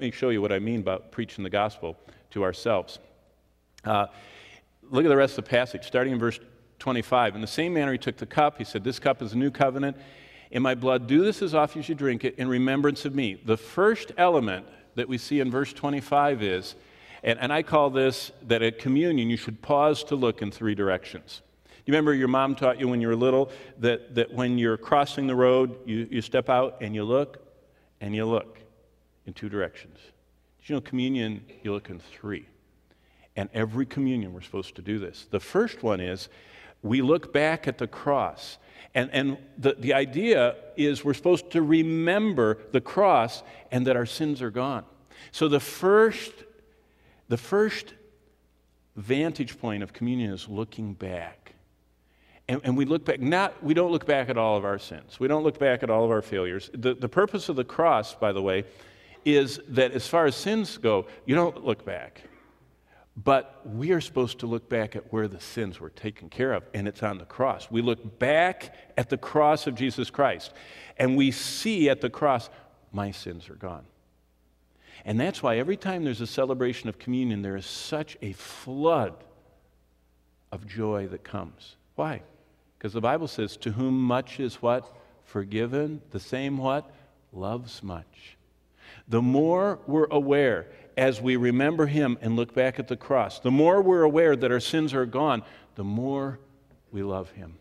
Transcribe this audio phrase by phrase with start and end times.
[0.00, 1.94] let me show you what I mean about preaching the gospel
[2.30, 2.98] to ourselves.
[3.84, 4.06] Uh,
[4.88, 6.40] look at the rest of the passage, starting in verse
[6.78, 7.34] 25.
[7.34, 8.56] In the same manner, he took the cup.
[8.56, 9.98] He said, This cup is a new covenant
[10.50, 11.06] in my blood.
[11.06, 13.42] Do this as often as you drink it in remembrance of me.
[13.44, 16.76] The first element that we see in verse 25 is,
[17.22, 20.74] and, and I call this that at communion you should pause to look in three
[20.74, 21.42] directions.
[21.84, 25.26] You remember your mom taught you when you were little that, that when you're crossing
[25.26, 27.46] the road, you, you step out and you look
[28.00, 28.59] and you look
[29.26, 29.98] in two directions.
[30.60, 32.46] Did you know communion, you look in three?
[33.36, 35.26] And every communion, we're supposed to do this.
[35.30, 36.28] The first one is
[36.82, 38.58] we look back at the cross.
[38.94, 44.06] And, and the, the idea is we're supposed to remember the cross and that our
[44.06, 44.84] sins are gone.
[45.32, 46.32] So the first,
[47.28, 47.94] the first
[48.96, 51.54] vantage point of communion is looking back.
[52.48, 55.20] And, and, we look back, not, we don't look back at all of our sins.
[55.20, 56.68] We don't look back at all of our failures.
[56.74, 58.64] The, the purpose of the cross, by the way,
[59.24, 62.22] is that as far as sins go, you don't look back.
[63.16, 66.62] But we are supposed to look back at where the sins were taken care of,
[66.72, 67.70] and it's on the cross.
[67.70, 70.52] We look back at the cross of Jesus Christ,
[70.96, 72.48] and we see at the cross,
[72.92, 73.84] my sins are gone.
[75.04, 79.14] And that's why every time there's a celebration of communion, there is such a flood
[80.52, 81.76] of joy that comes.
[81.96, 82.22] Why?
[82.78, 84.96] Because the Bible says, To whom much is what?
[85.24, 86.90] Forgiven, the same what?
[87.32, 88.36] Loves much.
[89.08, 93.50] The more we're aware as we remember Him and look back at the cross, the
[93.50, 95.42] more we're aware that our sins are gone,
[95.74, 96.38] the more
[96.90, 97.56] we love Him.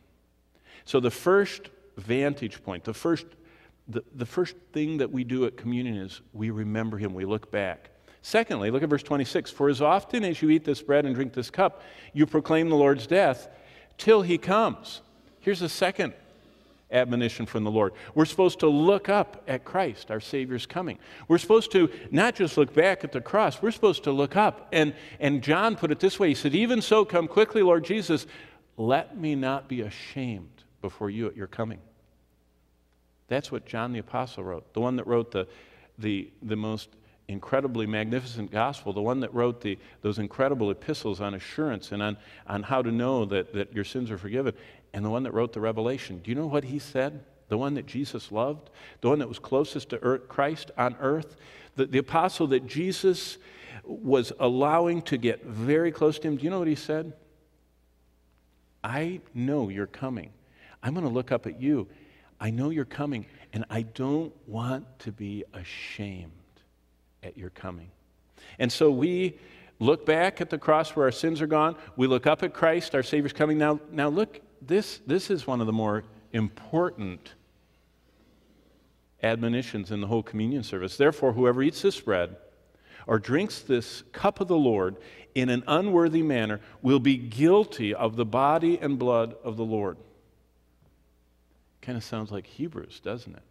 [0.86, 3.26] So, the first vantage point, the first,
[3.88, 7.52] the, the first thing that we do at communion is we remember Him, we look
[7.52, 7.92] back.
[8.22, 11.34] Secondly, look at verse 26 For as often as you eat this bread and drink
[11.34, 11.82] this cup,
[12.14, 13.48] you proclaim the Lord's death
[13.98, 15.02] till He comes.
[15.40, 16.14] Here's a second
[16.92, 17.94] admonition from the Lord.
[18.16, 20.98] We're supposed to look up at Christ, our Savior's coming.
[21.28, 24.68] We're supposed to not just look back at the cross, we're supposed to look up.
[24.72, 28.26] And, and John put it this way He said, Even so, come quickly, Lord Jesus,
[28.78, 31.80] let me not be ashamed before you at your coming.
[33.28, 35.48] That's what John the Apostle wrote, the one that wrote the,
[36.00, 36.90] the, the most
[37.28, 42.18] incredibly magnificent gospel, the one that wrote the, those incredible epistles on assurance and on,
[42.48, 44.54] on how to know that, that your sins are forgiven
[44.94, 46.20] and the one that wrote the Revelation.
[46.24, 47.24] Do you know what he said?
[47.48, 48.70] The one that Jesus loved,
[49.02, 51.36] the one that was closest to earth, Christ on earth,
[51.76, 53.38] the, the apostle that Jesus
[53.84, 56.38] was allowing to get very close to him.
[56.38, 57.14] Do you know what he said?
[58.84, 60.32] I know you're coming.
[60.84, 61.88] I'm going to look up at you.
[62.40, 66.32] I know you're coming, and I don't want to be ashamed
[67.24, 67.90] at your coming.
[68.60, 69.38] And so we
[69.80, 71.76] look back at the cross where our sins are gone.
[71.98, 73.58] We look up at Christ, our Savior's coming.
[73.58, 76.04] Now, now look this, this is one of the more
[76.34, 77.34] important
[79.22, 80.98] admonitions in the whole communion service.
[80.98, 82.38] Therefore, whoever eats this bread
[83.08, 84.96] or drinks this cup of the Lord
[85.36, 89.98] in an unworthy manner will be guilty of the body and blood of the Lord.
[91.82, 93.42] Kind of sounds like Hebrews, doesn't it?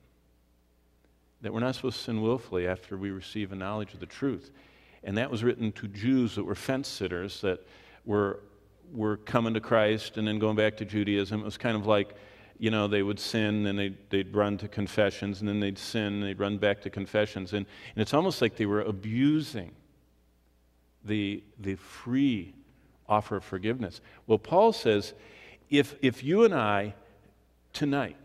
[1.42, 4.50] That we're not supposed to sin willfully after we receive a knowledge of the truth.
[5.04, 7.60] And that was written to Jews that were fence sitters, that
[8.04, 8.40] were
[8.92, 11.40] were coming to Christ and then going back to Judaism.
[11.40, 12.14] It was kind of like,
[12.58, 16.14] you know, they would sin and they'd, they'd run to confessions and then they'd sin
[16.14, 17.52] and they'd run back to confessions.
[17.52, 19.72] And, and it's almost like they were abusing
[21.04, 22.54] the, the free
[23.08, 24.00] offer of forgiveness.
[24.26, 25.14] Well, Paul says
[25.70, 26.94] if, if you and I
[27.72, 28.16] tonight,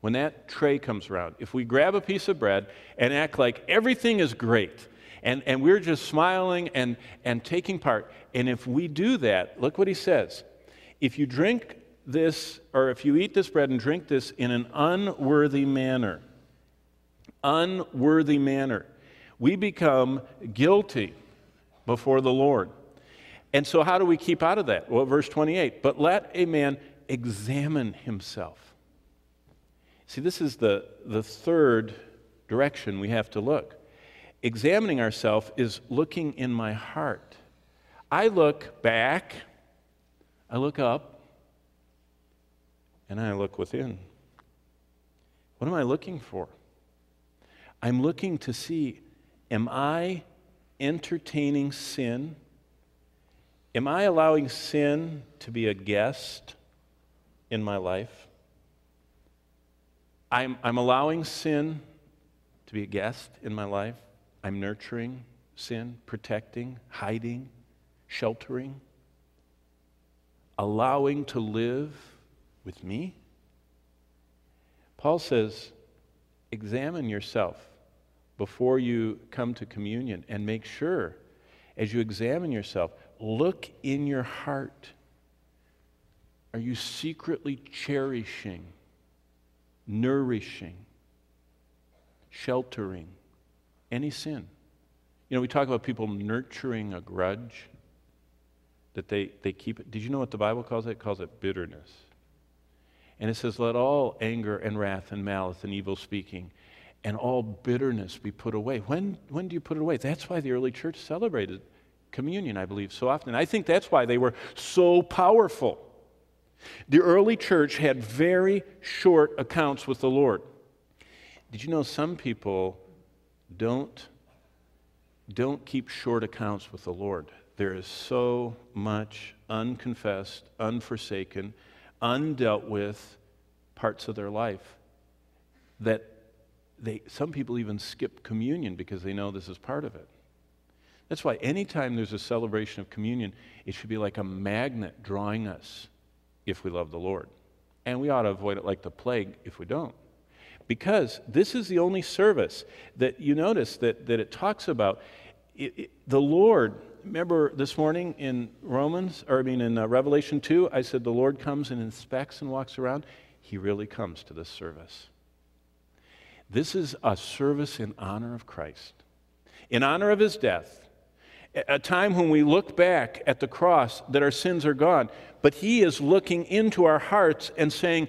[0.00, 2.66] when that tray comes around, if we grab a piece of bread
[2.98, 4.88] and act like everything is great,
[5.22, 8.10] and, and we're just smiling and, and taking part.
[8.34, 10.42] And if we do that, look what he says.
[11.00, 14.66] If you drink this, or if you eat this bread and drink this in an
[14.74, 16.20] unworthy manner,
[17.44, 18.86] unworthy manner,
[19.38, 20.22] we become
[20.52, 21.14] guilty
[21.86, 22.70] before the Lord.
[23.52, 24.90] And so, how do we keep out of that?
[24.90, 26.78] Well, verse 28 But let a man
[27.08, 28.74] examine himself.
[30.06, 31.94] See, this is the, the third
[32.48, 33.81] direction we have to look
[34.42, 37.36] examining ourselves is looking in my heart.
[38.10, 39.34] I look back,
[40.50, 41.20] I look up,
[43.08, 43.98] and I look within.
[45.58, 46.48] What am I looking for?
[47.80, 49.00] I'm looking to see
[49.50, 50.22] am I
[50.80, 52.36] entertaining sin?
[53.74, 56.56] Am I allowing sin to be a guest
[57.50, 58.28] in my life?
[60.30, 61.80] I'm, I'm allowing sin
[62.66, 63.96] to be a guest in my life.
[64.44, 65.24] I'm nurturing
[65.56, 67.48] sin, protecting, hiding,
[68.06, 68.80] sheltering,
[70.58, 71.94] allowing to live
[72.64, 73.14] with me?
[74.96, 75.72] Paul says,
[76.50, 77.56] examine yourself
[78.38, 81.16] before you come to communion and make sure,
[81.76, 84.88] as you examine yourself, look in your heart.
[86.54, 88.66] Are you secretly cherishing,
[89.86, 90.76] nourishing,
[92.30, 93.08] sheltering
[93.92, 94.48] any sin?
[95.28, 97.68] You know, we talk about people nurturing a grudge
[98.94, 99.90] that they, they keep it.
[99.90, 100.90] Did you know what the Bible calls it?
[100.90, 101.90] It calls it bitterness.
[103.20, 106.50] And it says, Let all anger and wrath and malice and evil speaking
[107.04, 108.78] and all bitterness be put away.
[108.78, 109.96] When, when do you put it away?
[109.96, 111.60] That's why the early church celebrated
[112.10, 113.34] communion, I believe, so often.
[113.34, 115.78] I think that's why they were so powerful.
[116.88, 120.42] The early church had very short accounts with the Lord.
[121.50, 122.78] Did you know some people
[123.56, 124.08] don't,
[125.32, 127.26] don't keep short accounts with the Lord?
[127.56, 131.54] There is so much unconfessed, unforsaken,
[132.00, 133.16] undealt with
[133.74, 134.76] parts of their life
[135.80, 136.04] that
[136.78, 140.08] they, some people even skip communion because they know this is part of it.
[141.08, 143.34] That's why anytime there's a celebration of communion,
[143.66, 145.88] it should be like a magnet drawing us
[146.46, 147.28] if we love the Lord.
[147.84, 149.94] And we ought to avoid it like the plague if we don't.
[150.66, 152.64] Because this is the only service
[152.96, 155.00] that you notice that, that it talks about.
[155.56, 160.40] It, it, the Lord, remember this morning in Romans, or I mean in uh, Revelation
[160.40, 163.06] 2, I said the Lord comes and inspects and walks around.
[163.40, 165.08] He really comes to this service.
[166.48, 168.92] This is a service in honor of Christ,
[169.70, 170.86] in honor of his death,
[171.54, 175.10] a time when we look back at the cross that our sins are gone,
[175.42, 178.08] but he is looking into our hearts and saying,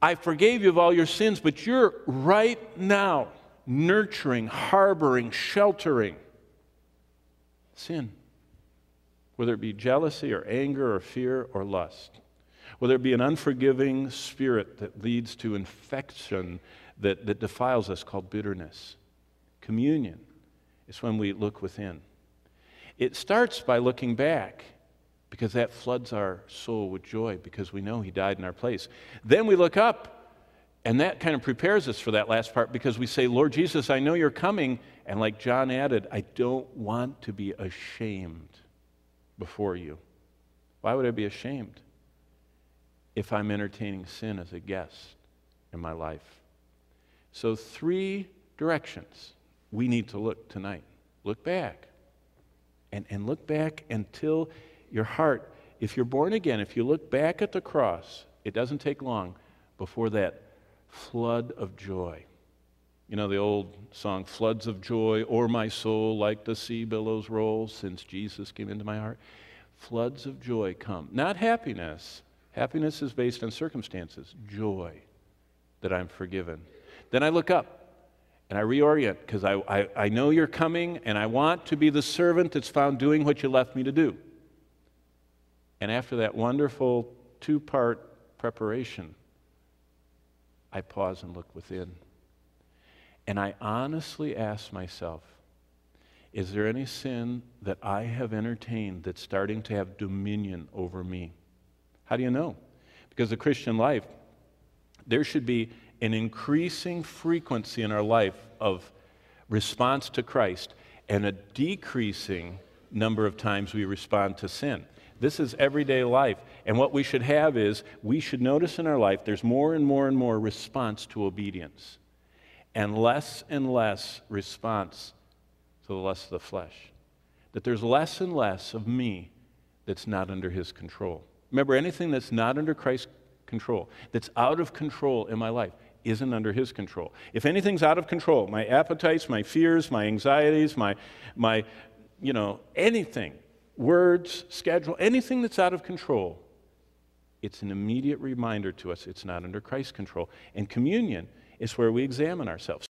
[0.00, 3.28] I forgave you of all your sins, but you're right now
[3.66, 6.16] nurturing, harboring, sheltering
[7.74, 8.12] sin.
[9.36, 12.20] Whether it be jealousy or anger or fear or lust.
[12.78, 16.60] Whether it be an unforgiving spirit that leads to infection
[17.00, 18.96] that, that defiles us called bitterness.
[19.60, 20.18] Communion
[20.88, 22.00] is when we look within.
[22.98, 24.64] It starts by looking back
[25.30, 28.88] because that floods our soul with joy because we know He died in our place.
[29.24, 30.18] Then we look up
[30.84, 33.90] and that kind of prepares us for that last part because we say, Lord Jesus,
[33.90, 34.78] I know you're coming.
[35.04, 38.48] And like John added, I don't want to be ashamed
[39.38, 39.98] before you.
[40.80, 41.80] Why would I be ashamed
[43.14, 44.96] if I'm entertaining sin as a guest
[45.72, 46.40] in my life?
[47.32, 49.34] So, three directions
[49.70, 50.84] we need to look tonight.
[51.24, 51.88] Look back.
[52.92, 54.48] And, and look back until
[54.90, 58.78] your heart, if you're born again, if you look back at the cross, it doesn't
[58.78, 59.36] take long
[59.76, 60.42] before that
[60.88, 62.24] flood of joy.
[63.08, 67.30] You know the old song, Floods of Joy, o'er my soul, like the sea billows
[67.30, 69.18] roll, since Jesus came into my heart.
[69.76, 71.08] Floods of joy come.
[71.10, 72.22] Not happiness.
[72.50, 74.34] Happiness is based on circumstances.
[74.50, 74.92] Joy
[75.80, 76.60] that I'm forgiven
[77.10, 77.86] then I look up
[78.50, 81.90] and I reorient because I, I, I know you're coming and I want to be
[81.90, 84.16] the servant that's found doing what you left me to do.
[85.80, 89.14] And after that wonderful two part preparation,
[90.72, 91.92] I pause and look within.
[93.26, 95.22] And I honestly ask myself,
[96.32, 101.32] is there any sin that I have entertained that's starting to have dominion over me?
[102.04, 102.56] How do you know?
[103.10, 104.04] Because the Christian life,
[105.06, 105.70] there should be
[106.00, 108.90] an increasing frequency in our life of
[109.48, 110.74] response to Christ
[111.08, 112.58] and a decreasing
[112.90, 114.84] number of times we respond to sin.
[115.20, 116.38] This is everyday life.
[116.64, 119.84] And what we should have is we should notice in our life there's more and
[119.84, 121.98] more and more response to obedience
[122.74, 125.14] and less and less response
[125.82, 126.92] to the lust of the flesh.
[127.52, 129.32] That there's less and less of me
[129.86, 131.24] that's not under his control.
[131.50, 133.08] Remember, anything that's not under Christ's
[133.46, 135.72] control, that's out of control in my life,
[136.04, 137.12] isn't under his control.
[137.32, 140.94] If anything's out of control, my appetites, my fears, my anxieties, my,
[141.34, 141.64] my
[142.20, 143.32] you know, anything,
[143.78, 146.38] words, schedule, anything that's out of control,
[147.40, 150.28] it's an immediate reminder to us it's not under Christ's control.
[150.54, 151.28] And communion
[151.60, 152.87] is where we examine ourselves.